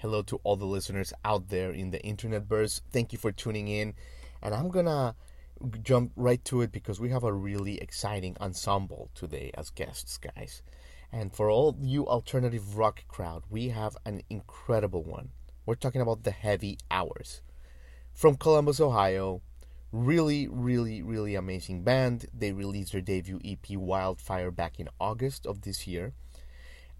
Hello 0.00 0.22
to 0.22 0.40
all 0.44 0.56
the 0.56 0.64
listeners 0.64 1.12
out 1.26 1.50
there 1.50 1.70
in 1.72 1.90
the 1.90 2.02
internet 2.02 2.48
burst. 2.48 2.80
Thank 2.90 3.12
you 3.12 3.18
for 3.18 3.32
tuning 3.32 3.68
in. 3.68 3.92
And 4.40 4.54
I'm 4.54 4.70
gonna 4.70 5.14
jump 5.82 6.12
right 6.16 6.42
to 6.46 6.62
it 6.62 6.72
because 6.72 6.98
we 6.98 7.10
have 7.10 7.22
a 7.22 7.34
really 7.34 7.78
exciting 7.82 8.34
ensemble 8.40 9.10
today 9.14 9.50
as 9.58 9.68
guests, 9.68 10.16
guys. 10.16 10.62
And 11.12 11.34
for 11.34 11.50
all 11.50 11.76
you 11.82 12.06
alternative 12.06 12.78
rock 12.78 13.06
crowd, 13.08 13.42
we 13.50 13.68
have 13.68 13.94
an 14.06 14.22
incredible 14.30 15.04
one. 15.04 15.32
We're 15.66 15.74
talking 15.74 16.00
about 16.00 16.22
the 16.22 16.30
Heavy 16.30 16.78
Hours. 16.90 17.42
From 18.14 18.36
Columbus, 18.36 18.80
Ohio, 18.80 19.42
really, 19.92 20.48
really, 20.48 21.02
really 21.02 21.34
amazing 21.34 21.82
band. 21.82 22.24
They 22.32 22.52
released 22.52 22.92
their 22.92 23.02
debut 23.02 23.38
EP 23.44 23.76
Wildfire 23.76 24.50
back 24.50 24.80
in 24.80 24.88
August 24.98 25.44
of 25.44 25.60
this 25.60 25.86
year 25.86 26.14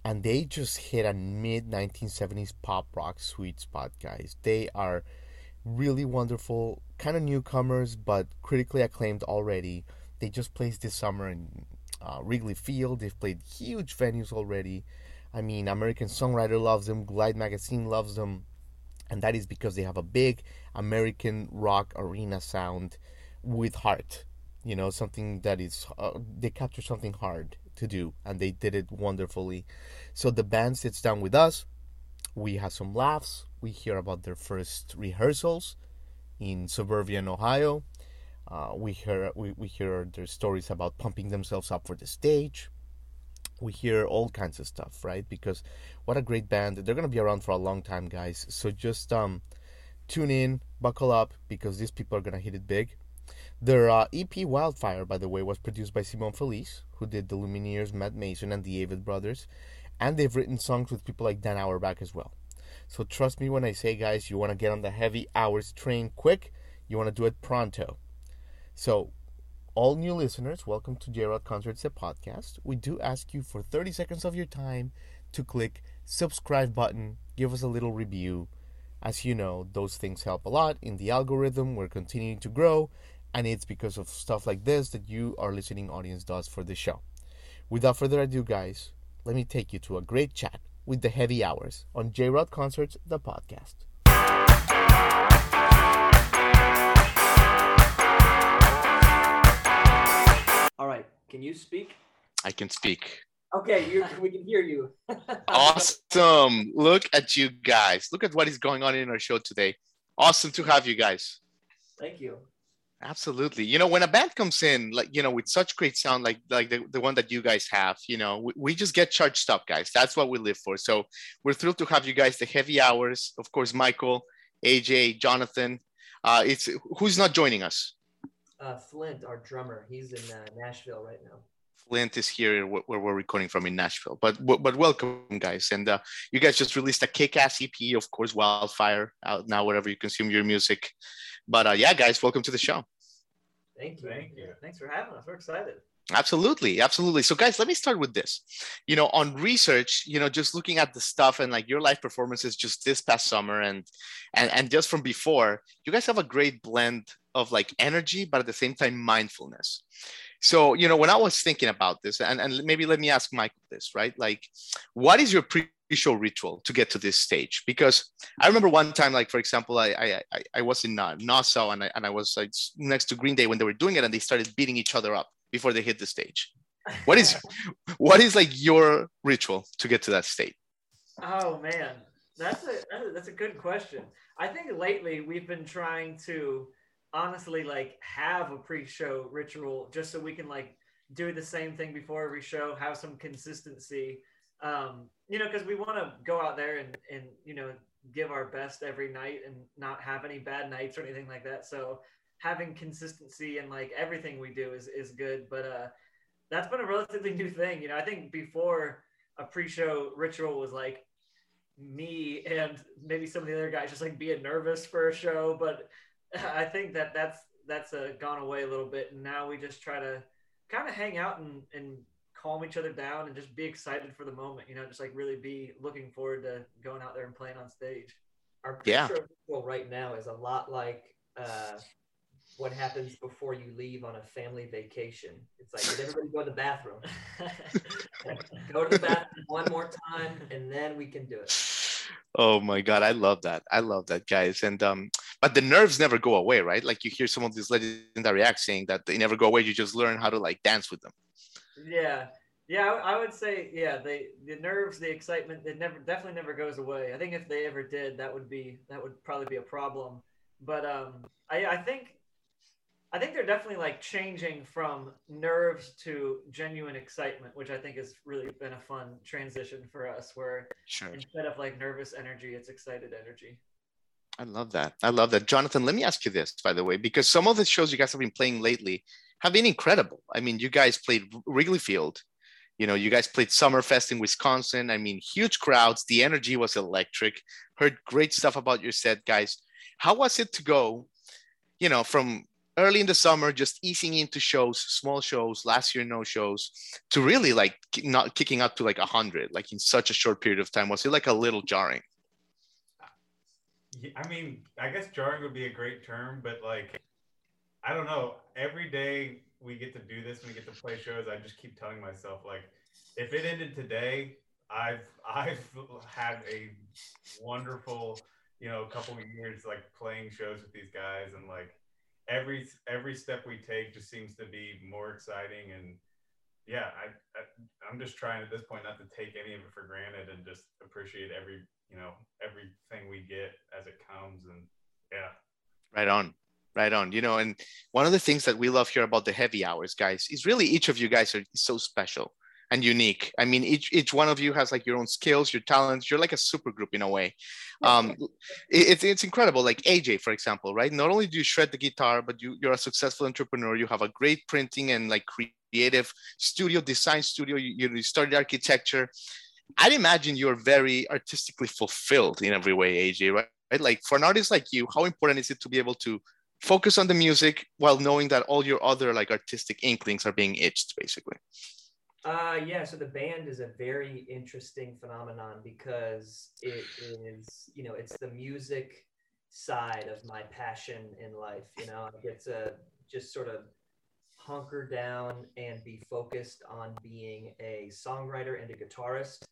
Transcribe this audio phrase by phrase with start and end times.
[0.04, 4.36] and they just hit a mid 1970s pop rock sweet spot, guys.
[4.42, 5.04] They are
[5.65, 9.84] really wonderful, kind of newcomers, but critically acclaimed already.
[10.18, 11.66] They just played this summer in
[12.01, 13.01] uh, Wrigley Field.
[13.01, 14.84] They've played huge venues already.
[15.34, 18.45] I mean, American Songwriter loves them, Glide Magazine loves them,
[19.10, 20.42] and that is because they have a big
[20.74, 22.96] American rock arena sound
[23.42, 24.24] with heart.
[24.64, 28.74] You know, something that is, uh, they capture something hard to do, and they did
[28.74, 29.64] it wonderfully.
[30.14, 31.66] So the band sits down with us.
[32.34, 33.45] We have some laughs.
[33.60, 35.76] We hear about their first rehearsals
[36.38, 37.82] in suburban Ohio.
[38.46, 42.70] Uh, we hear we, we hear their stories about pumping themselves up for the stage.
[43.60, 45.28] We hear all kinds of stuff, right?
[45.28, 45.62] Because
[46.04, 46.78] what a great band!
[46.78, 48.46] They're gonna be around for a long time, guys.
[48.48, 49.42] So just um,
[50.08, 52.96] tune in, buckle up, because these people are gonna hit it big.
[53.60, 57.36] Their uh, EP Wildfire, by the way, was produced by Simone Felice, who did the
[57.36, 59.46] Lumineers, Matt Mason, and the Avett Brothers,
[59.98, 62.32] and they've written songs with people like Dan Auerbach as well.
[62.88, 65.72] So trust me when I say, guys, you want to get on the heavy hours
[65.72, 66.53] train quick,
[66.88, 67.98] you want to do it pronto.
[68.75, 69.12] So,
[69.74, 72.58] all new listeners, welcome to J Rod Concerts, the podcast.
[72.64, 74.92] We do ask you for 30 seconds of your time
[75.32, 78.48] to click subscribe button, give us a little review.
[79.02, 81.76] As you know, those things help a lot in the algorithm.
[81.76, 82.90] We're continuing to grow,
[83.34, 86.74] and it's because of stuff like this that you, our listening audience, does for the
[86.74, 87.00] show.
[87.68, 88.92] Without further ado, guys,
[89.24, 92.50] let me take you to a great chat with the Heavy Hours on J Rod
[92.50, 93.74] Concerts, the podcast.
[100.78, 101.90] All right, can you speak?
[102.44, 103.20] I can speak.
[103.54, 104.90] Okay, you, we can hear you.
[105.48, 106.72] Awesome.
[106.74, 108.08] Look at you guys.
[108.12, 109.76] Look at what is going on in our show today.
[110.16, 111.40] Awesome to have you guys.
[111.98, 112.38] Thank you.
[113.03, 113.65] Absolutely.
[113.65, 116.38] You know, when a band comes in, like, you know, with such great sound, like
[116.50, 119.49] like the, the one that you guys have, you know, we, we just get charged
[119.49, 119.91] up, guys.
[119.94, 120.77] That's what we live for.
[120.77, 121.05] So
[121.43, 123.33] we're thrilled to have you guys, the heavy hours.
[123.38, 124.22] Of course, Michael,
[124.65, 125.81] AJ, Jonathan.
[126.22, 126.69] Uh, it's
[126.99, 127.94] who's not joining us?
[128.61, 131.38] Uh, Flint, our drummer, he's in uh, Nashville right now.
[131.88, 134.18] Flint is here where we're recording from in Nashville.
[134.20, 135.68] But but welcome, guys.
[135.72, 135.98] And uh,
[136.32, 140.30] you guys just released a kick-ass EP, of course, Wildfire, out now wherever you consume
[140.30, 140.90] your music.
[141.48, 142.84] But uh, yeah, guys, welcome to the show.
[143.78, 144.08] Thank you.
[144.08, 144.48] Thank you.
[144.60, 145.24] Thanks for having us.
[145.26, 145.74] We're excited.
[146.12, 147.22] Absolutely, absolutely.
[147.22, 148.42] So, guys, let me start with this.
[148.86, 152.02] You know, on research, you know, just looking at the stuff and like your live
[152.02, 153.84] performances just this past summer and
[154.34, 158.40] and and just from before, you guys have a great blend of like energy, but
[158.40, 159.84] at the same time mindfulness.
[160.42, 163.32] So, you know, when I was thinking about this, and, and maybe let me ask
[163.32, 164.14] Michael this, right?
[164.18, 164.42] Like,
[164.94, 167.62] what is your pre show ritual to get to this stage?
[167.66, 171.70] Because I remember one time, like, for example, I I, I was in uh, Nassau
[171.70, 174.04] and I, and I was like, next to Green Day when they were doing it
[174.04, 176.52] and they started beating each other up before they hit the stage.
[177.04, 177.36] What is
[177.98, 180.54] what is like your ritual to get to that state?
[181.22, 181.96] Oh man,
[182.38, 184.02] that's a that's a good question.
[184.38, 186.68] I think lately we've been trying to
[187.12, 190.76] honestly like have a pre-show ritual just so we can like
[191.15, 194.21] do the same thing before every show have some consistency.
[194.62, 197.73] Um you know because we want to go out there and and you know
[198.14, 201.67] give our best every night and not have any bad nights or anything like that.
[201.67, 202.00] So
[202.38, 205.87] having consistency and like everything we do is is good but uh
[206.50, 207.96] that's been a relatively new thing you know.
[207.96, 209.05] I think before
[209.38, 211.05] a pre-show ritual was like
[211.79, 215.56] me and maybe some of the other guys just like being nervous for a show
[215.58, 215.88] but
[216.55, 219.82] I think that that's that's uh, gone away a little bit, and now we just
[219.82, 220.23] try to
[220.69, 221.99] kind of hang out and and
[222.41, 224.69] calm each other down and just be excited for the moment.
[224.69, 227.71] You know, just like really be looking forward to going out there and playing on
[227.71, 228.15] stage.
[228.65, 231.05] Our pre-show ritual right now is a lot like
[231.37, 231.79] uh,
[232.59, 235.31] what happens before you leave on a family vacation.
[235.59, 237.00] It's like, did everybody go to the bathroom?
[238.73, 241.50] go to the bathroom one more time, and then we can do it.
[242.37, 243.62] Oh my god, I love that.
[243.71, 244.62] I love that, guys.
[244.62, 245.11] And um,
[245.41, 246.85] but the nerves never go away, right?
[246.85, 249.62] Like you hear some of these legendary acts saying that they never go away.
[249.62, 251.12] You just learn how to like dance with them.
[251.85, 252.27] Yeah,
[252.69, 253.99] yeah, I, would say yeah.
[253.99, 257.12] They the nerves, the excitement, it never definitely never goes away.
[257.12, 260.23] I think if they ever did, that would be that would probably be a problem.
[260.65, 262.15] But um, I I think
[263.12, 268.14] I think they're definitely like changing from nerves to genuine excitement, which I think has
[268.24, 270.32] really been a fun transition for us.
[270.34, 271.08] Where Sure.
[271.08, 273.58] instead of like nervous energy, it's excited energy.
[274.38, 274.94] I love that.
[275.02, 275.46] I love that.
[275.46, 277.98] Jonathan, let me ask you this, by the way, because some of the shows you
[277.98, 279.04] guys have been playing lately
[279.40, 280.22] have been incredible.
[280.34, 282.22] I mean, you guys played Wrigley Field.
[282.78, 284.88] You know, you guys played Summerfest in Wisconsin.
[284.88, 286.04] I mean, huge crowds.
[286.04, 287.42] The energy was electric.
[287.76, 289.58] Heard great stuff about your set, guys.
[289.98, 291.06] How was it to go,
[291.78, 292.46] you know, from
[292.81, 296.73] early in the summer, just easing into shows, small shows, last year, no shows,
[297.11, 300.61] to really like not kicking up to like 100, like in such a short period
[300.61, 300.88] of time?
[300.88, 302.03] Was it like a little jarring?
[304.17, 307.00] I mean, I guess jarring would be a great term, but like,
[307.82, 308.35] I don't know.
[308.56, 311.59] Every day we get to do this and we get to play shows, I just
[311.59, 312.62] keep telling myself like,
[313.17, 314.37] if it ended today,
[314.71, 315.59] I've I've
[316.06, 316.71] had a
[317.43, 318.21] wonderful,
[318.61, 321.75] you know, couple of years like playing shows with these guys, and like
[322.31, 325.97] every every step we take just seems to be more exciting and.
[326.69, 327.43] Yeah, I, I
[327.91, 330.47] I'm just trying at this point not to take any of it for granted and
[330.47, 334.62] just appreciate every you know everything we get as it comes and
[335.11, 335.35] yeah
[335.94, 336.35] Right on.
[336.77, 337.12] Right on.
[337.12, 337.56] You know, and
[337.93, 340.67] one of the things that we love here about the heavy hours, guys, is really
[340.67, 342.32] each of you guys are so special
[342.70, 343.32] and unique.
[343.38, 346.11] I mean, each each one of you has like your own skills, your talents.
[346.11, 347.34] You're like a super group in a way.
[347.82, 348.11] Um,
[348.70, 349.62] it- it's it's incredible.
[349.62, 350.93] Like AJ, for example, right?
[350.93, 353.76] Not only do you shred the guitar, but you you're a successful entrepreneur.
[353.76, 357.56] You have a great printing and like creative studio, design studio.
[357.56, 359.08] You, you studied architecture.
[359.78, 363.46] I'd imagine you're very artistically fulfilled in every way, AJ, right?
[363.70, 363.81] right?
[363.81, 366.20] Like for an artist like you, how important is it to be able to
[366.61, 370.56] focus on the music while knowing that all your other like artistic inklings are being
[370.56, 371.37] itched, basically?
[372.25, 372.84] Uh, yeah.
[372.84, 378.28] So the band is a very interesting phenomenon because it is, you know, it's the
[378.28, 379.06] music
[379.49, 381.64] side of my passion in life.
[381.78, 382.75] You know, I get to
[383.11, 383.62] just sort of
[384.37, 389.44] hunker down and be focused on being a songwriter and a guitarist.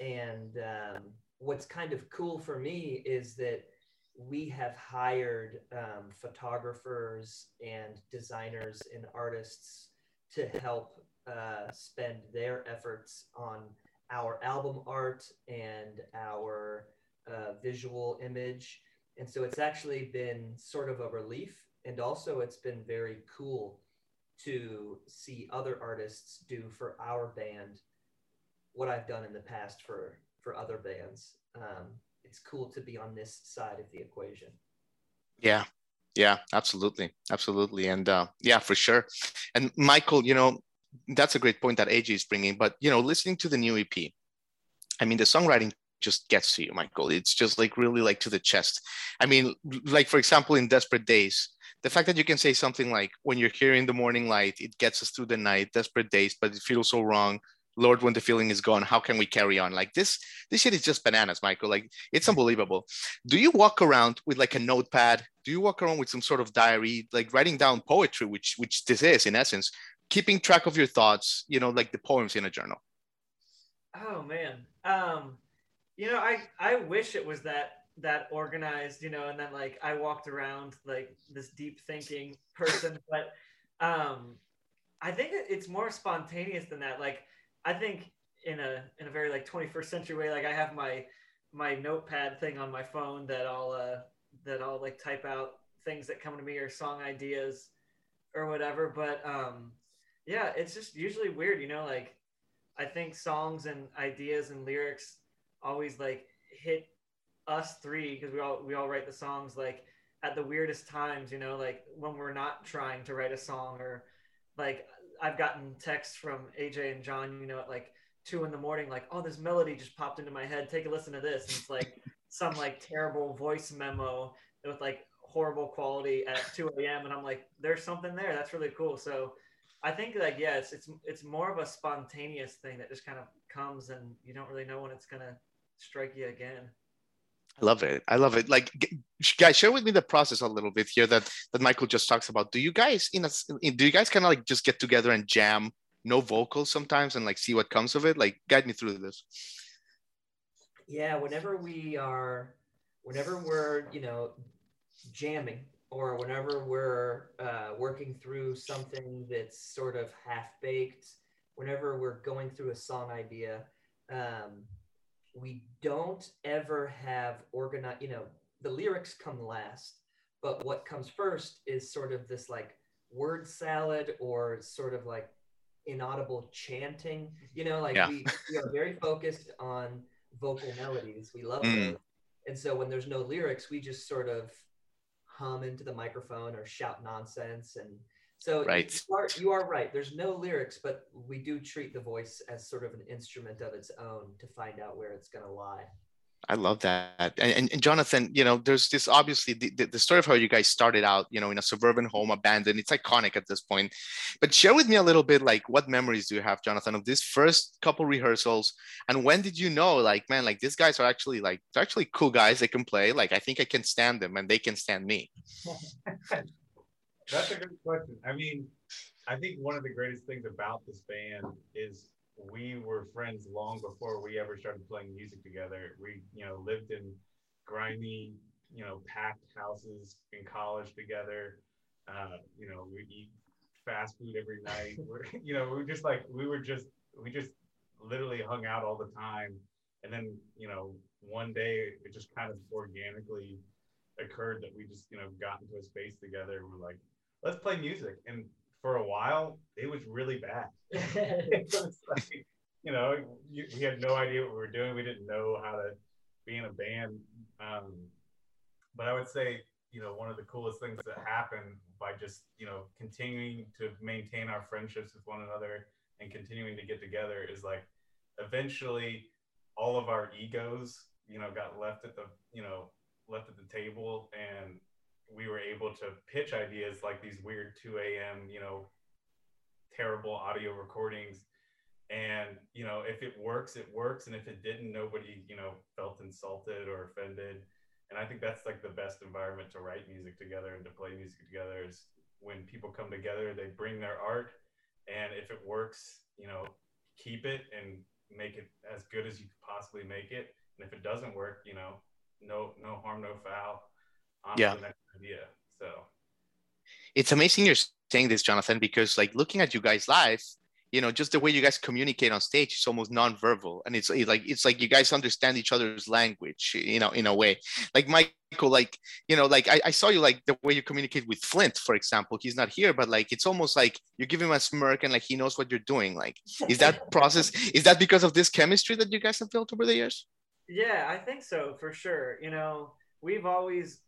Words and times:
And 0.00 0.56
um, 0.58 1.02
what's 1.38 1.66
kind 1.66 1.92
of 1.92 2.08
cool 2.10 2.38
for 2.38 2.58
me 2.58 3.02
is 3.06 3.36
that 3.36 3.64
we 4.16 4.48
have 4.48 4.76
hired 4.76 5.60
um, 5.72 6.10
photographers 6.10 7.46
and 7.64 8.00
designers 8.10 8.82
and 8.94 9.06
artists 9.14 9.90
to 10.34 10.46
help 10.60 11.02
uh, 11.30 11.70
spend 11.72 12.16
their 12.32 12.64
efforts 12.68 13.26
on 13.36 13.60
our 14.10 14.40
album 14.42 14.80
art 14.86 15.24
and 15.48 16.00
our 16.14 16.86
uh, 17.28 17.52
visual 17.62 18.18
image. 18.22 18.82
And 19.18 19.28
so 19.28 19.44
it's 19.44 19.58
actually 19.58 20.10
been 20.12 20.52
sort 20.56 20.88
of 20.90 21.00
a 21.00 21.08
relief. 21.08 21.54
And 21.84 22.00
also, 22.00 22.40
it's 22.40 22.56
been 22.56 22.82
very 22.86 23.18
cool 23.36 23.80
to 24.44 24.98
see 25.06 25.48
other 25.52 25.78
artists 25.80 26.44
do 26.48 26.70
for 26.70 26.96
our 27.00 27.28
band 27.36 27.80
what 28.72 28.88
I've 28.88 29.06
done 29.06 29.24
in 29.24 29.32
the 29.32 29.40
past 29.40 29.82
for, 29.82 30.18
for 30.40 30.56
other 30.56 30.78
bands. 30.78 31.34
Um, 31.56 31.88
it's 32.24 32.38
cool 32.38 32.70
to 32.70 32.80
be 32.80 32.96
on 32.96 33.14
this 33.14 33.40
side 33.44 33.78
of 33.80 33.90
the 33.92 33.98
equation. 33.98 34.48
Yeah. 35.38 35.64
Yeah, 36.16 36.38
absolutely. 36.52 37.12
Absolutely. 37.30 37.88
And 37.88 38.08
uh, 38.08 38.26
yeah, 38.40 38.58
for 38.58 38.74
sure. 38.74 39.06
And 39.54 39.70
Michael, 39.76 40.24
you 40.24 40.34
know, 40.34 40.60
that's 41.08 41.34
a 41.34 41.38
great 41.38 41.60
point 41.60 41.78
that 41.78 41.88
AJ 41.88 42.10
is 42.10 42.24
bringing. 42.24 42.56
But, 42.56 42.74
you 42.80 42.90
know, 42.90 43.00
listening 43.00 43.36
to 43.38 43.48
the 43.48 43.58
new 43.58 43.78
EP, 43.78 44.12
I 45.00 45.04
mean, 45.04 45.18
the 45.18 45.24
songwriting 45.24 45.72
just 46.00 46.28
gets 46.28 46.56
to 46.56 46.64
you, 46.64 46.72
Michael. 46.72 47.10
It's 47.10 47.34
just 47.34 47.58
like 47.58 47.76
really 47.76 48.00
like 48.00 48.20
to 48.20 48.30
the 48.30 48.38
chest. 48.38 48.80
I 49.20 49.26
mean, 49.26 49.54
like, 49.84 50.08
for 50.08 50.18
example, 50.18 50.56
in 50.56 50.68
Desperate 50.68 51.04
Days, 51.04 51.50
the 51.82 51.90
fact 51.90 52.06
that 52.06 52.16
you 52.16 52.24
can 52.24 52.38
say 52.38 52.52
something 52.52 52.90
like, 52.90 53.12
when 53.22 53.38
you're 53.38 53.50
here 53.50 53.74
in 53.74 53.86
the 53.86 53.94
morning 53.94 54.28
light, 54.28 54.54
it 54.58 54.76
gets 54.78 55.02
us 55.02 55.10
through 55.10 55.26
the 55.26 55.36
night, 55.36 55.72
desperate 55.72 56.10
days, 56.10 56.36
but 56.40 56.54
it 56.54 56.62
feels 56.62 56.90
so 56.90 57.00
wrong. 57.00 57.40
Lord, 57.76 58.02
when 58.02 58.12
the 58.12 58.20
feeling 58.20 58.50
is 58.50 58.60
gone, 58.60 58.82
how 58.82 59.00
can 59.00 59.16
we 59.16 59.24
carry 59.24 59.58
on? 59.58 59.72
Like 59.72 59.94
this, 59.94 60.18
this 60.50 60.60
shit 60.60 60.74
is 60.74 60.82
just 60.82 61.04
bananas, 61.04 61.40
Michael. 61.42 61.70
Like 61.70 61.90
it's 62.12 62.28
unbelievable. 62.28 62.86
Do 63.26 63.38
you 63.38 63.50
walk 63.52 63.80
around 63.80 64.20
with 64.26 64.36
like 64.36 64.54
a 64.54 64.58
notepad? 64.58 65.24
Do 65.44 65.50
you 65.50 65.60
walk 65.60 65.80
around 65.80 65.98
with 65.98 66.10
some 66.10 66.20
sort 66.20 66.40
of 66.40 66.52
diary, 66.52 67.08
like 67.12 67.32
writing 67.32 67.56
down 67.56 67.80
poetry, 67.80 68.26
which 68.26 68.56
which 68.58 68.84
this 68.84 69.02
is 69.02 69.24
in 69.24 69.36
essence, 69.36 69.70
keeping 70.10 70.40
track 70.40 70.66
of 70.66 70.76
your 70.76 70.86
thoughts, 70.86 71.44
you 71.48 71.60
know, 71.60 71.70
like 71.70 71.92
the 71.92 71.98
poems 71.98 72.36
in 72.36 72.44
a 72.44 72.50
journal? 72.50 72.82
Oh 74.06 74.22
man. 74.22 74.66
Um, 74.84 75.38
you 75.96 76.10
know, 76.10 76.18
I 76.18 76.42
I 76.58 76.76
wish 76.76 77.14
it 77.14 77.24
was 77.24 77.40
that 77.42 77.72
that 77.98 78.28
organized, 78.30 79.02
you 79.02 79.10
know, 79.10 79.28
and 79.28 79.38
then 79.38 79.52
like 79.52 79.78
I 79.82 79.94
walked 79.94 80.28
around 80.28 80.76
like 80.84 81.16
this 81.30 81.48
deep 81.48 81.80
thinking 81.86 82.36
person, 82.54 82.98
but 83.10 83.32
um 83.84 84.36
I 85.02 85.10
think 85.12 85.30
it's 85.32 85.68
more 85.68 85.90
spontaneous 85.90 86.66
than 86.66 86.80
that. 86.80 87.00
Like 87.00 87.22
I 87.64 87.72
think 87.72 88.10
in 88.44 88.60
a 88.60 88.84
in 88.98 89.06
a 89.06 89.10
very 89.10 89.30
like 89.30 89.48
21st 89.48 89.84
century 89.84 90.16
way, 90.16 90.30
like 90.30 90.44
I 90.44 90.52
have 90.52 90.74
my 90.74 91.04
my 91.52 91.74
notepad 91.74 92.38
thing 92.40 92.58
on 92.58 92.70
my 92.70 92.82
phone 92.82 93.26
that 93.26 93.46
I'll 93.46 93.72
uh 93.72 94.00
that 94.44 94.62
I'll 94.62 94.80
like 94.80 95.02
type 95.02 95.24
out 95.24 95.58
things 95.84 96.06
that 96.06 96.20
come 96.20 96.36
to 96.36 96.42
me 96.42 96.56
or 96.58 96.68
song 96.68 97.02
ideas 97.02 97.68
or 98.34 98.46
whatever. 98.46 98.92
But 98.94 99.24
um 99.26 99.72
yeah, 100.30 100.52
it's 100.56 100.74
just 100.74 100.94
usually 100.94 101.28
weird, 101.28 101.60
you 101.60 101.66
know, 101.66 101.84
like 101.84 102.14
I 102.78 102.84
think 102.84 103.16
songs 103.16 103.66
and 103.66 103.88
ideas 103.98 104.50
and 104.50 104.64
lyrics 104.64 105.16
always 105.60 105.98
like 105.98 106.26
hit 106.62 106.86
us 107.48 107.78
three 107.82 108.14
because 108.14 108.32
we 108.32 108.38
all 108.38 108.62
we 108.64 108.74
all 108.74 108.88
write 108.88 109.06
the 109.06 109.12
songs 109.12 109.56
like 109.56 109.82
at 110.22 110.36
the 110.36 110.42
weirdest 110.42 110.86
times, 110.86 111.32
you 111.32 111.38
know, 111.38 111.56
like 111.56 111.82
when 111.98 112.14
we're 112.14 112.32
not 112.32 112.64
trying 112.64 113.02
to 113.04 113.14
write 113.14 113.32
a 113.32 113.36
song 113.36 113.80
or 113.80 114.04
like 114.56 114.86
I've 115.20 115.36
gotten 115.36 115.74
texts 115.80 116.14
from 116.14 116.42
AJ 116.58 116.94
and 116.94 117.02
John, 117.02 117.40
you 117.40 117.48
know, 117.48 117.58
at 117.58 117.68
like 117.68 117.88
two 118.24 118.44
in 118.44 118.52
the 118.52 118.56
morning, 118.56 118.88
like, 118.88 119.06
oh, 119.10 119.22
this 119.22 119.38
melody 119.38 119.74
just 119.74 119.96
popped 119.96 120.20
into 120.20 120.30
my 120.30 120.46
head. 120.46 120.68
Take 120.68 120.86
a 120.86 120.90
listen 120.90 121.12
to 121.14 121.20
this. 121.20 121.48
And 121.48 121.56
it's 121.56 121.70
like 121.70 122.00
some 122.28 122.54
like 122.54 122.78
terrible 122.78 123.34
voice 123.34 123.72
memo 123.72 124.32
with 124.64 124.80
like 124.80 125.06
horrible 125.24 125.66
quality 125.66 126.24
at 126.28 126.40
2 126.54 126.70
a.m. 126.78 127.04
And 127.04 127.12
I'm 127.12 127.24
like, 127.24 127.46
there's 127.58 127.82
something 127.82 128.14
there. 128.14 128.32
That's 128.32 128.52
really 128.52 128.70
cool. 128.76 128.96
So 128.96 129.32
I 129.82 129.90
think 129.92 130.14
like 130.16 130.36
yeah, 130.38 130.56
it's 130.56 130.72
it's 130.72 130.88
it's 131.04 131.24
more 131.24 131.50
of 131.50 131.58
a 131.58 131.66
spontaneous 131.66 132.54
thing 132.54 132.78
that 132.78 132.90
just 132.90 133.04
kind 133.04 133.18
of 133.18 133.26
comes 133.48 133.90
and 133.90 134.14
you 134.24 134.34
don't 134.34 134.48
really 134.48 134.64
know 134.64 134.82
when 134.82 134.90
it's 134.90 135.06
gonna 135.06 135.36
strike 135.78 136.14
you 136.16 136.28
again. 136.28 136.68
I 137.60 137.64
love 137.64 137.82
it. 137.82 138.02
I 138.08 138.16
love 138.16 138.36
it. 138.36 138.48
Like, 138.48 138.70
guys, 139.36 139.56
share 139.56 139.72
with 139.72 139.84
me 139.84 139.90
the 139.90 140.00
process 140.02 140.40
a 140.40 140.46
little 140.46 140.70
bit 140.70 140.88
here 140.88 141.06
that 141.08 141.28
that 141.52 141.60
Michael 141.60 141.86
just 141.86 142.08
talks 142.08 142.28
about. 142.28 142.52
Do 142.52 142.60
you 142.60 142.72
guys 142.72 143.10
in 143.12 143.24
a 143.24 143.28
s- 143.28 143.50
in- 143.62 143.76
do 143.76 143.84
you 143.84 143.92
guys 143.92 144.08
kind 144.08 144.24
of 144.24 144.30
like 144.30 144.44
just 144.44 144.64
get 144.64 144.78
together 144.80 145.10
and 145.10 145.26
jam, 145.26 145.70
no 146.04 146.20
vocals 146.20 146.70
sometimes, 146.70 147.16
and 147.16 147.26
like 147.26 147.38
see 147.38 147.54
what 147.54 147.68
comes 147.70 147.94
of 147.94 148.06
it? 148.06 148.16
Like, 148.16 148.40
guide 148.48 148.66
me 148.66 148.72
through 148.72 148.98
this. 148.98 149.24
Yeah, 150.88 151.16
whenever 151.16 151.56
we 151.56 151.96
are, 151.96 152.54
whenever 153.02 153.38
we're, 153.38 153.90
you 153.92 154.00
know, 154.00 154.30
jamming 155.12 155.60
or 155.90 156.16
whenever 156.18 156.64
we're 156.64 157.30
uh, 157.38 157.70
working 157.78 158.14
through 158.22 158.54
something 158.54 159.26
that's 159.28 159.58
sort 159.74 159.96
of 159.96 160.12
half 160.24 160.46
baked, 160.62 161.06
whenever 161.56 161.98
we're 161.98 162.20
going 162.20 162.50
through 162.50 162.70
a 162.70 162.76
song 162.76 163.10
idea, 163.10 163.64
um, 164.12 164.62
we 165.34 165.62
don't 165.82 166.30
ever 166.44 166.86
have 166.88 167.42
organized, 167.52 168.00
you 168.02 168.08
know, 168.08 168.22
the 168.62 168.70
lyrics 168.70 169.14
come 169.14 169.44
last, 169.44 169.96
but 170.42 170.64
what 170.64 170.86
comes 170.86 171.08
first 171.08 171.60
is 171.66 171.92
sort 171.92 172.12
of 172.12 172.28
this 172.28 172.48
like 172.48 172.76
word 173.12 173.46
salad 173.46 174.14
or 174.20 174.58
sort 174.60 174.94
of 174.94 175.06
like 175.06 175.28
inaudible 175.86 176.48
chanting. 176.52 177.32
You 177.54 177.64
know, 177.64 177.80
like 177.80 177.96
Yeah. 177.96 178.08
we, 178.08 178.24
we 178.48 178.58
are 178.58 178.70
very 178.72 178.94
focused 178.94 179.50
on 179.58 180.02
vocal 180.40 180.72
melodies. 180.78 181.32
We 181.34 181.42
love 181.42 181.62
Mm. 181.62 181.92
those. 181.92 181.98
And 182.46 182.58
so 182.58 182.74
when 182.74 182.88
there's 182.88 183.06
no 183.06 183.18
lyrics, 183.18 183.70
we 183.70 183.80
just 183.80 184.08
sort 184.08 184.28
of 184.28 184.50
hum 185.40 185.64
into 185.64 185.82
the 185.82 185.94
microphone 185.94 186.54
or 186.54 186.66
shout 186.66 187.02
nonsense. 187.02 187.76
And 187.76 187.88
so 188.38 188.64
Right. 188.64 188.92
you, 189.08 189.16
are, 189.16 189.28
you 189.38 189.50
are 189.52 189.66
right. 189.66 189.92
There's 189.92 190.14
no 190.14 190.36
lyrics, 190.36 190.78
but 190.82 191.08
we 191.12 191.38
do 191.38 191.58
treat 191.60 191.92
the 191.94 192.00
voice 192.00 192.42
as 192.48 192.68
sort 192.68 192.84
of 192.84 192.92
an 192.92 193.00
instrument 193.08 193.60
of 193.62 193.72
its 193.72 193.90
own 193.98 194.32
to 194.38 194.46
find 194.46 194.80
out 194.80 194.96
where 194.96 195.12
it's 195.14 195.28
going 195.28 195.44
to 195.44 195.50
lie. 195.50 195.84
I 196.48 196.54
love 196.54 196.80
that. 196.80 197.34
And, 197.38 197.70
and, 197.70 197.82
Jonathan, 197.82 198.30
you 198.32 198.44
know, 198.44 198.56
there's 198.56 198.88
this 198.88 199.06
obviously 199.06 199.54
the, 199.54 199.70
the, 199.70 199.86
the 199.86 199.98
story 199.98 200.18
of 200.18 200.26
how 200.26 200.34
you 200.34 200.48
guys 200.48 200.66
started 200.66 201.04
out, 201.04 201.26
you 201.30 201.40
know, 201.40 201.50
in 201.50 201.58
a 201.58 201.62
suburban 201.62 202.06
home, 202.06 202.30
abandoned. 202.30 202.80
It's 202.80 202.90
iconic 202.90 203.36
at 203.36 203.46
this 203.46 203.60
point. 203.60 203.94
But 204.40 204.52
share 204.52 204.74
with 204.74 204.88
me 204.88 204.96
a 204.96 205.02
little 205.02 205.22
bit, 205.22 205.42
like, 205.42 205.68
what 205.68 205.88
memories 205.88 206.28
do 206.28 206.34
you 206.34 206.40
have, 206.40 206.62
Jonathan, 206.62 206.94
of 206.94 207.04
this 207.04 207.22
first 207.22 207.76
couple 207.82 208.06
rehearsals? 208.06 208.72
And 209.08 209.22
when 209.22 209.42
did 209.42 209.58
you 209.58 209.70
know, 209.70 209.96
like, 209.98 210.28
man, 210.28 210.44
like 210.44 210.60
these 210.60 210.76
guys 210.76 210.98
are 210.98 211.06
actually 211.06 211.40
like 211.40 211.60
they're 211.72 211.82
actually 211.82 212.08
cool 212.12 212.30
guys. 212.30 212.58
They 212.58 212.68
can 212.68 212.84
play. 212.84 213.12
Like, 213.12 213.32
I 213.32 213.38
think 213.38 213.60
I 213.60 213.64
can 213.64 213.84
stand 213.84 214.20
them, 214.20 214.36
and 214.36 214.48
they 214.48 214.58
can 214.58 214.76
stand 214.76 215.04
me. 215.06 215.30
That's 217.30 217.50
a 217.52 217.56
good 217.56 217.76
question. 217.84 218.16
I 218.26 218.32
mean, 218.32 218.66
I 219.28 219.36
think 219.36 219.58
one 219.60 219.76
of 219.76 219.84
the 219.84 219.94
greatest 219.94 220.24
things 220.26 220.44
about 220.46 220.82
this 220.86 221.02
band 221.08 221.54
is 221.74 222.08
we 222.50 222.78
were 222.84 223.06
friends 223.12 223.46
long 223.52 223.80
before 223.80 224.22
we 224.22 224.38
ever 224.38 224.56
started 224.58 224.88
playing 224.88 225.14
music 225.14 225.42
together. 225.42 225.96
We, 226.00 226.22
you 226.34 226.44
know, 226.44 226.62
lived 226.64 226.90
in 226.90 227.12
grimy, 227.66 228.34
you 228.72 228.84
know, 228.84 229.02
packed 229.06 229.44
houses 229.56 230.16
in 230.32 230.44
college 230.44 230.94
together. 230.94 231.58
Uh, 232.08 232.38
you 232.58 232.68
know, 232.68 232.86
we 232.92 233.02
eat 233.08 233.30
fast 233.84 234.16
food 234.18 234.34
every 234.40 234.62
night. 234.62 234.98
We're, 235.08 235.24
you 235.42 235.54
know, 235.54 235.64
we 235.64 235.76
were 235.76 235.84
just 235.84 236.04
like 236.04 236.24
we 236.32 236.46
were 236.46 236.60
just 236.60 236.86
we 237.22 237.30
just 237.30 237.50
literally 238.02 238.40
hung 238.46 238.66
out 238.66 238.84
all 238.84 238.96
the 238.96 239.10
time. 239.14 239.54
And 240.02 240.12
then, 240.12 240.36
you 240.56 240.68
know, 240.68 240.94
one 241.20 241.52
day 241.52 241.84
it 242.04 242.12
just 242.12 242.34
kind 242.34 242.50
of 242.50 242.56
organically 242.72 243.58
occurred 244.18 244.62
that 244.62 244.70
we 244.76 244.86
just, 244.86 245.06
you 245.10 245.18
know, 245.18 245.28
got 245.40 245.60
into 245.60 245.76
a 245.78 245.82
space 245.82 246.16
together 246.22 246.58
and 246.58 246.66
we're 246.70 246.84
like, 246.84 246.96
let's 247.42 247.58
play 247.58 247.76
music. 247.76 248.16
And 248.26 248.44
for 248.82 248.96
a 248.96 249.06
while, 249.06 249.58
it 249.76 249.90
was 249.90 250.00
really 250.08 250.38
bad. 250.38 250.66
it 250.90 251.72
was 251.72 251.98
like, 252.08 252.46
you 252.82 252.92
know, 252.92 253.16
you, 253.50 253.64
we 253.74 253.82
had 253.82 254.00
no 254.00 254.14
idea 254.14 254.42
what 254.42 254.50
we 254.50 254.56
were 254.56 254.72
doing. 254.72 254.94
We 254.94 255.02
didn't 255.02 255.26
know 255.26 255.60
how 255.62 255.72
to 255.72 255.90
be 256.46 256.56
in 256.56 256.64
a 256.64 256.70
band. 256.70 257.18
Um, 257.60 257.92
but 258.96 259.06
I 259.06 259.12
would 259.12 259.28
say, 259.28 259.60
you 259.92 260.00
know, 260.00 260.14
one 260.14 260.30
of 260.30 260.36
the 260.36 260.44
coolest 260.44 260.80
things 260.80 260.98
that 261.04 261.24
happened 261.26 261.76
by 261.98 262.12
just, 262.18 262.42
you 262.58 262.66
know, 262.66 262.84
continuing 262.98 263.66
to 263.78 263.90
maintain 264.00 264.48
our 264.48 264.62
friendships 264.62 265.14
with 265.14 265.22
one 265.26 265.42
another 265.42 265.86
and 266.20 266.30
continuing 266.30 266.76
to 266.76 266.86
get 266.86 267.00
together 267.00 267.46
is 267.50 267.62
like 267.62 267.84
eventually 268.38 269.26
all 269.76 269.98
of 269.98 270.08
our 270.08 270.30
egos, 270.38 271.06
you 271.28 271.38
know, 271.38 271.50
got 271.54 271.78
left 271.78 272.04
at 272.04 272.16
the, 272.16 272.22
you 272.52 272.62
know, 272.62 272.90
left 273.28 273.48
at 273.48 273.56
the 273.56 273.72
table 273.72 274.30
and 274.34 274.74
we 275.34 275.48
were 275.48 275.60
able 275.60 275.94
to 275.94 276.06
pitch 276.32 276.52
ideas 276.52 276.98
like 277.02 277.22
these 277.22 277.38
weird 277.42 277.74
2 277.82 277.98
a.m., 277.98 278.48
you 278.48 278.60
know, 278.60 278.88
terrible 279.94 280.34
audio 280.34 280.72
recordings. 280.72 281.44
And, 282.10 282.56
you 282.74 282.84
know, 282.84 283.02
if 283.06 283.22
it 283.22 283.34
works, 283.38 283.76
it 283.76 283.86
works. 283.94 284.26
And 284.26 284.34
if 284.34 284.48
it 284.48 284.62
didn't, 284.62 284.92
nobody, 284.92 285.44
you 285.48 285.56
know, 285.56 285.74
felt 285.96 286.20
insulted 286.20 286.88
or 286.88 287.04
offended. 287.04 287.62
And 288.10 288.18
I 288.18 288.24
think 288.24 288.40
that's 288.40 288.66
like 288.66 288.82
the 288.82 288.88
best 288.88 289.22
environment 289.22 289.70
to 289.72 289.80
write 289.80 290.08
music 290.08 290.36
together 290.36 290.74
and 290.74 290.84
to 290.84 290.90
play 290.90 291.10
music 291.16 291.38
together 291.46 291.84
is 291.86 292.06
when 292.40 292.62
people 292.64 292.90
come 292.90 293.10
together, 293.10 293.54
they 293.54 293.68
bring 293.76 294.00
their 294.00 294.18
art. 294.20 294.50
And 295.06 295.32
if 295.32 295.50
it 295.50 295.60
works, 295.64 296.22
you 296.36 296.48
know, 296.48 296.66
keep 297.16 297.46
it 297.46 297.62
and 297.70 297.98
make 298.36 298.56
it 298.56 298.70
as 298.92 299.04
good 299.12 299.26
as 299.26 299.38
you 299.38 299.46
could 299.46 299.62
possibly 299.62 300.02
make 300.02 300.32
it. 300.32 300.54
And 300.78 300.86
if 300.86 300.92
it 300.92 301.04
doesn't 301.04 301.34
work, 301.34 301.62
you 301.64 301.74
know, 301.74 302.00
no, 302.42 302.74
no 302.82 303.00
harm, 303.04 303.22
no 303.22 303.34
foul. 303.44 303.82
On 304.44 304.56
to 304.56 304.62
Yeah. 304.62 304.74
the 304.74 304.80
next 304.80 304.99
idea. 305.20 305.38
So 305.80 305.86
it's 307.14 307.32
amazing 307.32 307.66
you're 307.66 307.76
saying 308.10 308.28
this, 308.28 308.42
Jonathan, 308.42 308.78
because 308.78 309.18
like 309.18 309.34
looking 309.34 309.60
at 309.60 309.74
you 309.74 309.80
guys 309.80 310.08
live, 310.08 310.42
you 310.92 311.00
know, 311.00 311.12
just 311.12 311.32
the 311.32 311.38
way 311.38 311.52
you 311.52 311.62
guys 311.62 311.78
communicate 311.78 312.32
on 312.32 312.40
stage 312.40 312.74
is 312.74 312.84
almost 312.86 313.12
non-verbal, 313.12 313.82
and 313.86 313.94
it's, 313.94 314.10
it's 314.10 314.28
like 314.28 314.42
it's 314.44 314.64
like 314.64 314.82
you 314.82 314.88
guys 314.88 315.12
understand 315.12 315.56
each 315.56 315.70
other's 315.70 316.08
language, 316.08 316.72
you 316.74 316.98
know, 316.98 317.10
in 317.10 317.28
a 317.28 317.34
way. 317.34 317.60
Like 317.94 318.08
Michael, 318.08 318.70
like 318.70 318.98
you 319.28 319.36
know, 319.36 319.46
like 319.46 319.68
I, 319.68 319.80
I 319.84 319.90
saw 319.92 320.08
you 320.08 320.18
like 320.18 320.42
the 320.46 320.58
way 320.64 320.74
you 320.74 320.82
communicate 320.82 321.28
with 321.28 321.38
Flint, 321.38 321.78
for 321.78 321.94
example. 321.94 322.38
He's 322.40 322.56
not 322.56 322.70
here, 322.70 322.92
but 322.92 323.08
like 323.08 323.30
it's 323.30 323.46
almost 323.46 323.76
like 323.76 324.00
you 324.18 324.26
give 324.26 324.42
him 324.42 324.50
a 324.50 324.58
smirk 324.58 325.04
and 325.04 325.12
like 325.12 325.22
he 325.22 325.36
knows 325.36 325.56
what 325.56 325.70
you're 325.70 325.78
doing. 325.86 326.16
Like, 326.16 326.36
is 326.68 326.78
that 326.78 327.08
process? 327.12 327.52
Is 327.70 327.84
that 327.84 328.00
because 328.00 328.24
of 328.24 328.32
this 328.32 328.50
chemistry 328.50 328.96
that 328.96 329.12
you 329.12 329.20
guys 329.20 329.38
have 329.38 329.50
built 329.50 329.72
over 329.72 329.86
the 329.86 329.94
years? 329.94 330.26
Yeah, 330.68 331.06
I 331.08 331.18
think 331.18 331.44
so 331.44 331.76
for 331.78 331.92
sure. 331.92 332.38
You 332.42 332.50
know, 332.50 332.94
we've 333.22 333.46
always, 333.46 334.00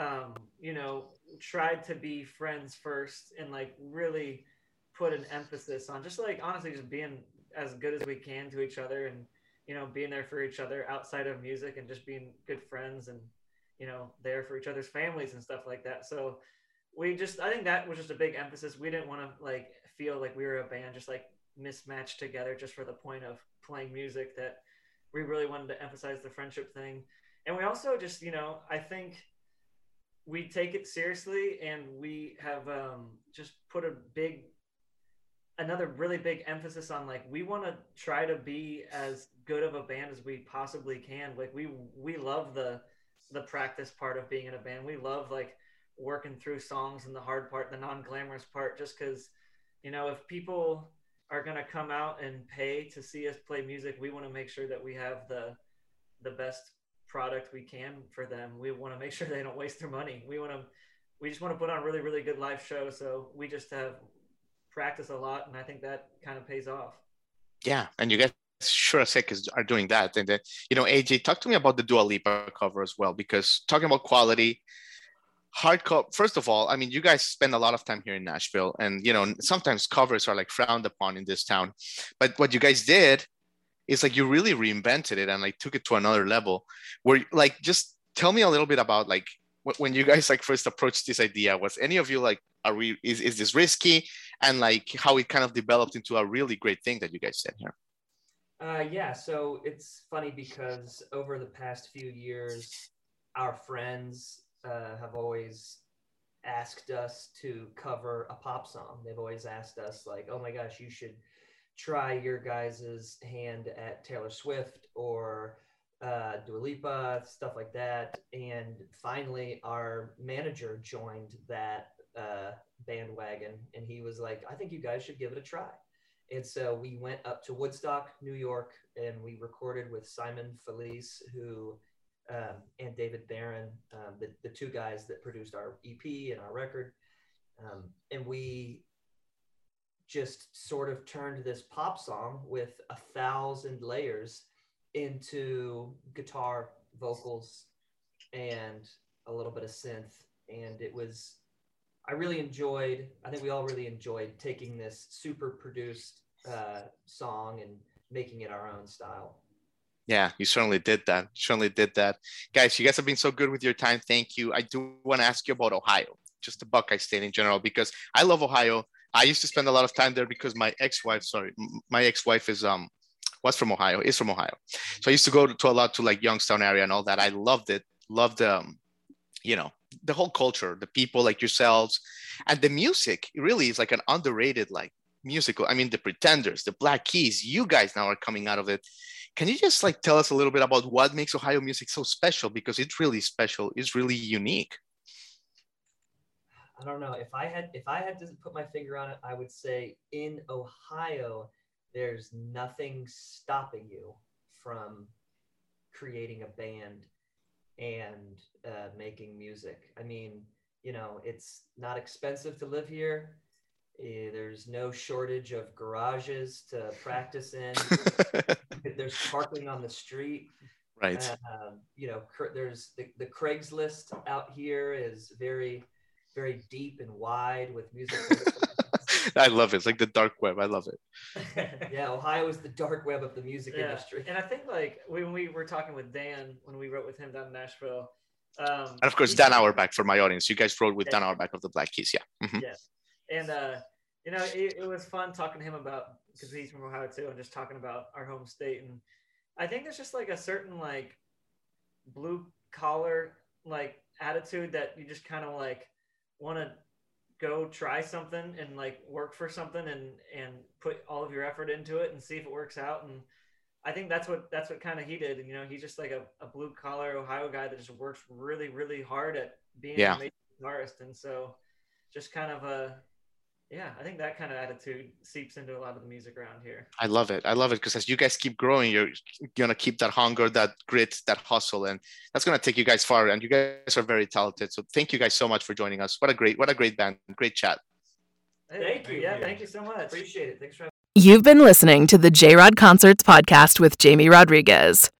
um, 0.00 0.34
you 0.58 0.72
know, 0.72 1.04
tried 1.40 1.84
to 1.84 1.94
be 1.94 2.24
friends 2.24 2.74
first 2.74 3.32
and 3.38 3.52
like 3.52 3.74
really 3.78 4.44
put 4.96 5.12
an 5.12 5.24
emphasis 5.30 5.88
on 5.88 6.02
just 6.02 6.18
like 6.18 6.40
honestly 6.42 6.72
just 6.72 6.90
being 6.90 7.18
as 7.56 7.74
good 7.74 7.94
as 7.94 8.06
we 8.06 8.16
can 8.16 8.50
to 8.50 8.60
each 8.60 8.78
other 8.78 9.06
and 9.06 9.24
you 9.66 9.74
know 9.74 9.86
being 9.92 10.10
there 10.10 10.24
for 10.24 10.42
each 10.42 10.60
other 10.60 10.88
outside 10.90 11.26
of 11.26 11.42
music 11.42 11.76
and 11.76 11.86
just 11.86 12.04
being 12.04 12.32
good 12.46 12.62
friends 12.62 13.08
and 13.08 13.18
you 13.78 13.86
know 13.86 14.10
there 14.22 14.42
for 14.42 14.56
each 14.56 14.66
other's 14.66 14.88
families 14.88 15.34
and 15.34 15.42
stuff 15.42 15.66
like 15.66 15.84
that. 15.84 16.06
So 16.06 16.38
we 16.96 17.14
just 17.14 17.38
I 17.38 17.50
think 17.50 17.64
that 17.64 17.88
was 17.88 17.98
just 17.98 18.10
a 18.10 18.14
big 18.14 18.34
emphasis. 18.34 18.78
We 18.78 18.90
didn't 18.90 19.08
want 19.08 19.20
to 19.20 19.44
like 19.44 19.68
feel 19.96 20.18
like 20.18 20.36
we 20.36 20.44
were 20.44 20.60
a 20.60 20.64
band 20.64 20.94
just 20.94 21.08
like 21.08 21.26
mismatched 21.56 22.18
together 22.18 22.54
just 22.54 22.74
for 22.74 22.84
the 22.84 22.92
point 22.92 23.22
of 23.22 23.38
playing 23.66 23.92
music 23.92 24.34
that 24.36 24.58
we 25.12 25.22
really 25.22 25.46
wanted 25.46 25.68
to 25.68 25.82
emphasize 25.82 26.20
the 26.20 26.30
friendship 26.30 26.72
thing 26.72 27.02
and 27.46 27.56
we 27.56 27.64
also 27.64 27.96
just 27.98 28.22
you 28.22 28.30
know 28.30 28.58
i 28.70 28.78
think 28.78 29.22
we 30.26 30.48
take 30.48 30.74
it 30.74 30.86
seriously 30.86 31.58
and 31.62 31.82
we 31.98 32.36
have 32.40 32.68
um, 32.68 33.06
just 33.34 33.52
put 33.70 33.84
a 33.84 33.92
big 34.14 34.42
another 35.58 35.88
really 35.88 36.16
big 36.16 36.42
emphasis 36.46 36.90
on 36.90 37.06
like 37.06 37.24
we 37.30 37.42
want 37.42 37.62
to 37.64 37.74
try 37.94 38.24
to 38.24 38.36
be 38.36 38.84
as 38.92 39.28
good 39.44 39.62
of 39.62 39.74
a 39.74 39.82
band 39.82 40.10
as 40.10 40.24
we 40.24 40.38
possibly 40.38 40.96
can. 40.96 41.32
Like 41.36 41.54
we 41.54 41.68
we 41.96 42.16
love 42.16 42.54
the 42.54 42.80
the 43.32 43.42
practice 43.42 43.90
part 43.90 44.16
of 44.16 44.30
being 44.30 44.46
in 44.46 44.54
a 44.54 44.58
band. 44.58 44.84
We 44.84 44.96
love 44.96 45.30
like 45.30 45.56
working 45.98 46.36
through 46.36 46.60
songs 46.60 47.04
and 47.04 47.14
the 47.14 47.20
hard 47.20 47.50
part 47.50 47.70
the 47.70 47.76
non-glamorous 47.76 48.44
part 48.44 48.78
just 48.78 48.98
because 48.98 49.28
you 49.82 49.90
know 49.90 50.08
if 50.08 50.26
people 50.28 50.92
are 51.30 51.44
going 51.44 51.56
to 51.56 51.64
come 51.64 51.90
out 51.90 52.22
and 52.22 52.48
pay 52.48 52.88
to 52.88 53.02
see 53.02 53.28
us 53.28 53.36
play 53.46 53.60
music 53.60 53.98
we 54.00 54.10
want 54.10 54.24
to 54.24 54.32
make 54.32 54.48
sure 54.48 54.66
that 54.66 54.82
we 54.82 54.94
have 54.94 55.28
the 55.28 55.54
the 56.22 56.30
best 56.30 56.70
product 57.10 57.52
we 57.52 57.62
can 57.62 57.94
for 58.14 58.24
them 58.24 58.50
we 58.58 58.70
want 58.70 58.94
to 58.94 59.00
make 59.00 59.12
sure 59.12 59.26
they 59.26 59.42
don't 59.42 59.56
waste 59.56 59.80
their 59.80 59.90
money 59.90 60.22
we 60.28 60.38
want 60.38 60.52
to 60.52 60.60
we 61.20 61.28
just 61.28 61.40
want 61.40 61.52
to 61.52 61.58
put 61.58 61.68
on 61.68 61.78
a 61.78 61.84
really 61.84 62.00
really 62.00 62.22
good 62.22 62.38
live 62.38 62.62
show 62.64 62.88
so 62.88 63.28
we 63.34 63.48
just 63.48 63.70
have 63.70 63.94
practice 64.70 65.10
a 65.10 65.16
lot 65.16 65.48
and 65.48 65.56
i 65.56 65.62
think 65.62 65.80
that 65.82 66.08
kind 66.24 66.38
of 66.38 66.46
pays 66.46 66.68
off 66.68 66.94
Yeah, 67.64 67.86
and 67.98 68.10
you 68.10 68.18
guys 68.18 68.32
sure 68.62 69.00
as 69.00 69.12
heck 69.12 69.32
is, 69.32 69.48
are 69.56 69.64
doing 69.64 69.88
that. 69.88 70.16
And 70.16 70.28
then, 70.28 70.38
you 70.68 70.76
know, 70.76 70.84
AJ, 70.84 71.24
talk 71.24 71.40
to 71.42 71.48
me 71.48 71.54
about 71.54 71.76
the 71.76 71.82
Dua 71.82 72.02
Lipa 72.02 72.50
cover 72.58 72.82
as 72.82 72.94
well, 72.98 73.12
because 73.12 73.62
talking 73.68 73.86
about 73.86 74.04
quality, 74.04 74.60
hardcore. 75.58 76.14
First 76.14 76.36
of 76.36 76.48
all, 76.48 76.68
I 76.68 76.76
mean, 76.76 76.90
you 76.90 77.00
guys 77.00 77.22
spend 77.22 77.54
a 77.54 77.58
lot 77.58 77.74
of 77.74 77.84
time 77.84 78.02
here 78.04 78.14
in 78.14 78.24
Nashville, 78.24 78.74
and 78.78 79.04
you 79.04 79.12
know, 79.12 79.34
sometimes 79.40 79.86
covers 79.86 80.28
are 80.28 80.34
like 80.34 80.50
frowned 80.50 80.86
upon 80.86 81.16
in 81.16 81.24
this 81.24 81.44
town. 81.44 81.72
But 82.18 82.38
what 82.38 82.54
you 82.54 82.60
guys 82.60 82.84
did 82.84 83.26
is 83.90 84.04
like 84.04 84.16
you 84.16 84.26
really 84.26 84.54
reinvented 84.54 85.18
it 85.18 85.28
and 85.28 85.42
like 85.42 85.58
took 85.58 85.74
it 85.74 85.84
to 85.86 85.96
another 85.96 86.24
level. 86.26 86.64
Where 87.02 87.20
like, 87.32 87.60
just 87.60 87.96
tell 88.14 88.32
me 88.32 88.42
a 88.42 88.48
little 88.48 88.64
bit 88.64 88.78
about 88.78 89.08
like 89.08 89.26
when 89.78 89.92
you 89.92 90.04
guys 90.04 90.30
like 90.30 90.44
first 90.44 90.66
approached 90.66 91.06
this 91.06 91.18
idea. 91.18 91.58
Was 91.58 91.76
any 91.76 91.96
of 91.96 92.08
you 92.08 92.20
like, 92.20 92.40
are 92.64 92.74
we 92.74 92.96
is 93.02 93.20
is 93.20 93.36
this 93.36 93.54
risky? 93.54 94.08
And 94.40 94.60
like 94.60 94.86
how 94.96 95.18
it 95.18 95.28
kind 95.28 95.44
of 95.44 95.52
developed 95.52 95.96
into 95.96 96.16
a 96.16 96.24
really 96.24 96.56
great 96.56 96.82
thing 96.84 97.00
that 97.00 97.12
you 97.12 97.18
guys 97.18 97.42
did 97.42 97.54
here. 97.58 97.74
Uh, 98.62 98.84
yeah, 98.90 99.12
so 99.12 99.60
it's 99.64 100.04
funny 100.10 100.30
because 100.30 101.02
over 101.12 101.38
the 101.38 101.46
past 101.46 101.88
few 101.92 102.10
years, 102.10 102.90
our 103.34 103.54
friends 103.54 104.42
uh, 104.64 104.98
have 105.00 105.14
always 105.14 105.78
asked 106.44 106.90
us 106.90 107.30
to 107.40 107.66
cover 107.74 108.26
a 108.30 108.34
pop 108.34 108.66
song. 108.66 109.02
They've 109.04 109.18
always 109.18 109.46
asked 109.46 109.78
us, 109.78 110.06
like, 110.06 110.28
oh 110.30 110.38
my 110.38 110.50
gosh, 110.50 110.78
you 110.78 110.90
should 110.90 111.14
try 111.82 112.14
your 112.14 112.38
guys' 112.38 113.16
hand 113.22 113.68
at 113.68 114.04
Taylor 114.04 114.30
Swift 114.30 114.86
or 114.94 115.58
uh, 116.02 116.34
Dua 116.46 116.58
Lipa, 116.58 117.22
stuff 117.26 117.52
like 117.56 117.72
that. 117.72 118.18
And 118.32 118.76
finally, 119.02 119.60
our 119.64 120.14
manager 120.18 120.80
joined 120.82 121.36
that 121.48 121.92
uh, 122.18 122.52
bandwagon, 122.86 123.54
and 123.74 123.86
he 123.86 124.02
was 124.02 124.18
like, 124.18 124.42
"I 124.50 124.54
think 124.54 124.72
you 124.72 124.80
guys 124.80 125.04
should 125.04 125.18
give 125.18 125.32
it 125.32 125.38
a 125.38 125.42
try." 125.42 125.70
And 126.32 126.46
so 126.46 126.74
we 126.74 126.96
went 127.00 127.20
up 127.24 127.44
to 127.44 127.54
Woodstock, 127.54 128.10
New 128.22 128.34
York, 128.34 128.72
and 128.96 129.20
we 129.22 129.36
recorded 129.40 129.90
with 129.90 130.06
Simone 130.06 130.56
Felice, 130.64 131.22
who 131.34 131.78
um, 132.30 132.62
and 132.78 132.96
David 132.96 133.26
Baron, 133.28 133.68
um, 133.92 134.14
the, 134.20 134.28
the 134.42 134.54
two 134.54 134.68
guys 134.68 135.06
that 135.08 135.22
produced 135.22 135.54
our 135.54 135.78
EP 135.84 136.32
and 136.32 136.40
our 136.40 136.52
record. 136.52 136.92
Um, 137.58 137.84
and 138.10 138.24
we 138.24 138.82
just 140.10 140.48
sort 140.52 140.90
of 140.90 141.06
turned 141.06 141.44
this 141.44 141.62
pop 141.62 141.98
song 141.98 142.40
with 142.46 142.80
a 142.90 142.96
thousand 143.14 143.80
layers 143.80 144.42
into 144.94 145.94
guitar, 146.14 146.70
vocals, 146.98 147.66
and 148.32 148.88
a 149.28 149.32
little 149.32 149.52
bit 149.52 149.62
of 149.62 149.70
synth. 149.70 150.24
And 150.48 150.80
it 150.80 150.92
was, 150.92 151.36
I 152.08 152.12
really 152.12 152.40
enjoyed, 152.40 153.06
I 153.24 153.30
think 153.30 153.42
we 153.42 153.50
all 153.50 153.64
really 153.64 153.86
enjoyed 153.86 154.36
taking 154.38 154.76
this 154.76 155.06
super 155.10 155.50
produced 155.50 156.22
uh, 156.50 156.82
song 157.06 157.60
and 157.60 157.76
making 158.10 158.40
it 158.40 158.50
our 158.50 158.68
own 158.68 158.88
style. 158.88 159.36
Yeah, 160.08 160.32
you 160.38 160.44
certainly 160.44 160.80
did 160.80 161.02
that. 161.06 161.28
certainly 161.34 161.68
did 161.68 161.94
that. 161.94 162.16
Guys, 162.52 162.76
you 162.76 162.84
guys 162.84 162.96
have 162.96 163.06
been 163.06 163.14
so 163.14 163.30
good 163.30 163.48
with 163.48 163.62
your 163.62 163.74
time. 163.74 164.00
Thank 164.08 164.36
you. 164.36 164.52
I 164.52 164.62
do 164.62 164.94
want 165.04 165.20
to 165.20 165.26
ask 165.26 165.46
you 165.46 165.52
about 165.52 165.72
Ohio, 165.72 166.16
just 166.42 166.58
the 166.58 166.66
Buckeye 166.66 166.96
State 166.96 167.22
in 167.22 167.30
general, 167.30 167.60
because 167.60 167.92
I 168.12 168.24
love 168.24 168.42
Ohio. 168.42 168.86
I 169.12 169.24
used 169.24 169.40
to 169.40 169.46
spend 169.46 169.68
a 169.68 169.72
lot 169.72 169.84
of 169.84 169.94
time 169.94 170.14
there 170.14 170.26
because 170.26 170.54
my 170.56 170.74
ex-wife, 170.80 171.22
sorry, 171.24 171.52
my 171.90 172.04
ex-wife 172.04 172.48
is 172.48 172.64
um 172.64 172.88
was 173.42 173.56
from 173.56 173.72
Ohio, 173.72 174.00
is 174.00 174.18
from 174.18 174.30
Ohio. 174.30 174.54
So 175.00 175.10
I 175.10 175.12
used 175.12 175.24
to 175.24 175.30
go 175.30 175.46
to, 175.46 175.54
to 175.54 175.68
a 175.68 175.72
lot 175.72 175.94
to 175.94 176.02
like 176.02 176.22
Youngstown 176.22 176.62
area 176.62 176.82
and 176.82 176.92
all 176.92 177.02
that. 177.04 177.18
I 177.18 177.28
loved 177.28 177.70
it. 177.70 177.82
Loved 178.10 178.42
um, 178.42 178.78
you 179.42 179.56
know, 179.56 179.70
the 180.04 180.12
whole 180.12 180.30
culture, 180.30 180.76
the 180.78 180.86
people 180.86 181.22
like 181.24 181.40
yourselves, 181.40 182.00
and 182.46 182.60
the 182.60 182.68
music 182.68 183.30
really 183.34 183.68
is 183.68 183.78
like 183.78 183.92
an 183.92 184.00
underrated 184.08 184.70
like 184.70 184.92
musical. 185.24 185.66
I 185.68 185.74
mean, 185.74 185.90
the 185.90 185.98
Pretenders, 185.98 186.64
the 186.64 186.72
Black 186.72 187.04
Keys, 187.04 187.44
you 187.44 187.66
guys 187.66 187.94
now 187.96 188.06
are 188.06 188.16
coming 188.16 188.46
out 188.46 188.58
of 188.58 188.68
it. 188.68 188.86
Can 189.36 189.48
you 189.48 189.56
just 189.56 189.82
like 189.82 190.02
tell 190.02 190.18
us 190.18 190.30
a 190.30 190.34
little 190.34 190.50
bit 190.50 190.62
about 190.62 190.90
what 190.90 191.14
makes 191.14 191.34
Ohio 191.34 191.60
music 191.60 191.88
so 191.88 192.02
special? 192.02 192.50
Because 192.50 192.78
it's 192.78 193.00
really 193.00 193.20
special. 193.20 193.70
It's 193.76 193.94
really 193.94 194.14
unique. 194.14 194.76
I 196.80 196.84
don't 196.84 197.00
know 197.00 197.12
if 197.12 197.34
I 197.34 197.46
had 197.46 197.70
if 197.74 197.86
I 197.86 198.00
had 198.00 198.18
to 198.20 198.26
put 198.42 198.54
my 198.54 198.64
finger 198.64 198.96
on 198.96 199.10
it, 199.10 199.18
I 199.22 199.34
would 199.34 199.50
say 199.50 199.96
in 200.12 200.40
Ohio, 200.48 201.50
there's 201.94 202.30
nothing 202.32 203.06
stopping 203.06 203.86
you 203.90 204.14
from 204.62 205.06
creating 205.92 206.42
a 206.42 206.46
band 206.46 207.06
and 207.78 208.38
uh, 208.66 208.88
making 208.96 209.36
music. 209.36 209.80
I 209.98 210.02
mean, 210.02 210.42
you 210.82 210.92
know, 210.92 211.20
it's 211.24 211.62
not 211.76 211.98
expensive 211.98 212.58
to 212.58 212.66
live 212.66 212.88
here. 212.88 213.36
Uh, 213.98 214.32
there's 214.32 214.66
no 214.66 214.90
shortage 214.90 215.52
of 215.52 215.74
garages 215.74 216.62
to 216.70 216.90
practice 217.02 217.54
in. 217.54 217.74
there's 218.96 219.16
parking 219.30 219.68
on 219.68 219.82
the 219.82 219.90
street. 219.90 220.48
Right. 221.02 221.36
Uh, 221.50 221.70
you 221.96 222.08
know, 222.08 222.22
there's 222.54 222.90
the, 222.96 223.06
the 223.18 223.26
Craigslist 223.26 224.12
out 224.26 224.52
here 224.54 224.92
is 224.94 225.32
very 225.38 225.82
very 226.34 226.62
deep 226.70 227.00
and 227.00 227.10
wide 227.10 227.74
with 227.74 227.92
music. 227.94 228.18
I 229.36 229.48
love 229.48 229.74
it. 229.74 229.78
It's 229.78 229.86
like 229.86 229.98
the 229.98 230.06
dark 230.06 230.34
web. 230.40 230.58
I 230.58 230.66
love 230.66 230.86
it. 230.86 231.90
yeah, 231.92 232.10
Ohio 232.10 232.48
is 232.48 232.58
the 232.58 232.68
dark 232.68 233.04
web 233.06 233.22
of 233.22 233.34
the 233.34 233.42
music 233.42 233.74
yeah. 233.76 233.90
industry. 233.90 234.24
And 234.26 234.38
I 234.38 234.42
think 234.42 234.62
like 234.70 234.98
when 235.08 235.32
we 235.32 235.48
were 235.48 235.64
talking 235.64 235.94
with 235.94 236.12
Dan 236.12 236.56
when 236.64 236.78
we 236.78 236.88
wrote 236.88 237.06
with 237.06 237.18
him 237.18 237.32
down 237.32 237.48
in 237.48 237.52
Nashville. 237.52 238.08
Um, 238.58 238.88
and 238.90 239.04
of 239.04 239.16
course, 239.16 239.34
Dan 239.34 239.52
Auerbach 239.52 239.92
for 239.92 240.04
my 240.04 240.18
audience. 240.18 240.48
You 240.50 240.56
guys 240.56 240.78
wrote 240.80 240.94
with 240.94 241.06
yeah. 241.08 241.20
Dan 241.20 241.22
Auerbach 241.22 241.50
of 241.54 241.60
the 241.60 241.68
Black 241.68 241.90
Keys, 241.92 242.12
yeah. 242.12 242.46
Mm-hmm. 242.46 242.58
Yes, 242.62 242.88
and 243.30 243.48
uh, 243.48 243.76
you 244.26 244.32
know 244.32 244.44
it, 244.54 244.74
it 244.78 244.86
was 244.86 245.04
fun 245.04 245.32
talking 245.32 245.60
to 245.60 245.64
him 245.64 245.74
about 245.74 246.04
because 246.32 246.52
he's 246.52 246.70
from 246.70 246.82
Ohio 246.82 247.06
too, 247.06 247.28
and 247.28 247.36
just 247.36 247.52
talking 247.52 247.76
about 247.76 248.06
our 248.16 248.24
home 248.24 248.46
state. 248.46 248.82
And 248.82 249.00
I 249.56 249.66
think 249.66 249.84
there's 249.84 249.96
just 249.96 250.14
like 250.14 250.28
a 250.28 250.36
certain 250.36 250.78
like 250.78 251.16
blue 252.06 252.46
collar 252.72 253.34
like 253.64 253.96
attitude 254.20 254.72
that 254.72 254.94
you 254.98 255.06
just 255.06 255.24
kind 255.24 255.44
of 255.44 255.54
like 255.54 255.86
want 256.40 256.58
to 256.58 256.72
go 257.40 257.66
try 257.66 258.00
something 258.00 258.54
and 258.58 258.76
like 258.76 259.00
work 259.08 259.34
for 259.34 259.48
something 259.48 259.86
and 259.86 260.10
and 260.36 260.54
put 260.80 261.02
all 261.08 261.24
of 261.24 261.32
your 261.32 261.44
effort 261.44 261.70
into 261.70 261.98
it 261.98 262.12
and 262.12 262.22
see 262.22 262.36
if 262.36 262.44
it 262.44 262.52
works 262.52 262.76
out. 262.76 263.04
And 263.04 263.20
I 263.84 263.92
think 263.92 264.08
that's 264.08 264.28
what 264.28 264.50
that's 264.50 264.70
what 264.70 264.80
kind 264.80 265.00
of 265.00 265.06
he 265.06 265.16
did. 265.16 265.38
And 265.38 265.48
you 265.48 265.54
know 265.54 265.64
he's 265.68 265.80
just 265.80 265.98
like 265.98 266.10
a, 266.10 266.22
a 266.44 266.46
blue 266.46 266.72
collar 266.80 267.16
Ohio 267.16 267.50
guy 267.50 267.68
that 267.68 267.78
just 267.78 267.90
works 267.90 268.20
really 268.28 268.68
really 268.68 269.02
hard 269.02 269.36
at 269.36 269.58
being 269.80 269.98
yeah. 269.98 270.16
amazing 270.16 270.32
guitarist 270.60 271.00
and 271.00 271.16
so 271.16 271.54
just 272.12 272.32
kind 272.32 272.50
of 272.50 272.64
a 272.64 272.96
yeah, 273.70 273.90
I 274.00 274.02
think 274.02 274.18
that 274.18 274.36
kind 274.36 274.50
of 274.50 274.58
attitude 274.58 275.12
seeps 275.22 275.56
into 275.56 275.76
a 275.76 275.80
lot 275.80 275.94
of 275.96 276.02
the 276.02 276.08
music 276.08 276.36
around 276.36 276.60
here. 276.64 276.88
I 276.98 277.06
love 277.06 277.30
it. 277.30 277.42
I 277.44 277.52
love 277.52 277.70
it 277.72 277.76
because 277.76 277.94
as 277.94 278.08
you 278.08 278.16
guys 278.16 278.36
keep 278.36 278.56
growing, 278.56 278.90
you're 278.90 279.10
gonna 279.56 279.76
keep 279.76 279.98
that 279.98 280.10
hunger, 280.10 280.50
that 280.50 280.70
grit, 280.88 281.20
that 281.28 281.38
hustle, 281.38 281.84
and 281.84 282.00
that's 282.32 282.44
gonna 282.44 282.58
take 282.58 282.76
you 282.76 282.84
guys 282.84 283.04
far. 283.04 283.28
And 283.28 283.40
you 283.42 283.48
guys 283.48 283.96
are 283.96 284.02
very 284.02 284.26
talented. 284.26 284.72
So 284.72 284.82
thank 284.92 285.12
you 285.12 285.20
guys 285.20 285.34
so 285.34 285.46
much 285.46 285.64
for 285.64 285.72
joining 285.74 286.00
us. 286.00 286.16
What 286.18 286.30
a 286.30 286.34
great, 286.34 286.58
what 286.58 286.68
a 286.68 286.74
great 286.74 286.96
band, 286.96 287.18
great 287.36 287.54
chat. 287.54 287.78
Hey, 288.70 288.80
thank 288.80 289.08
you. 289.08 289.20
Yeah, 289.20 289.38
thank 289.38 289.60
you 289.60 289.66
so 289.66 289.82
much. 289.82 290.06
Appreciate 290.06 290.48
it. 290.48 290.60
Thanks 290.60 290.76
for. 290.76 290.84
Having- 290.84 290.90
me. 291.16 291.22
You've 291.22 291.42
been 291.44 291.60
listening 291.60 292.06
to 292.08 292.18
the 292.18 292.30
J 292.30 292.56
Rod 292.56 292.76
Concerts 292.76 293.22
podcast 293.22 293.78
with 293.78 293.98
Jamie 293.98 294.28
Rodriguez. 294.28 295.10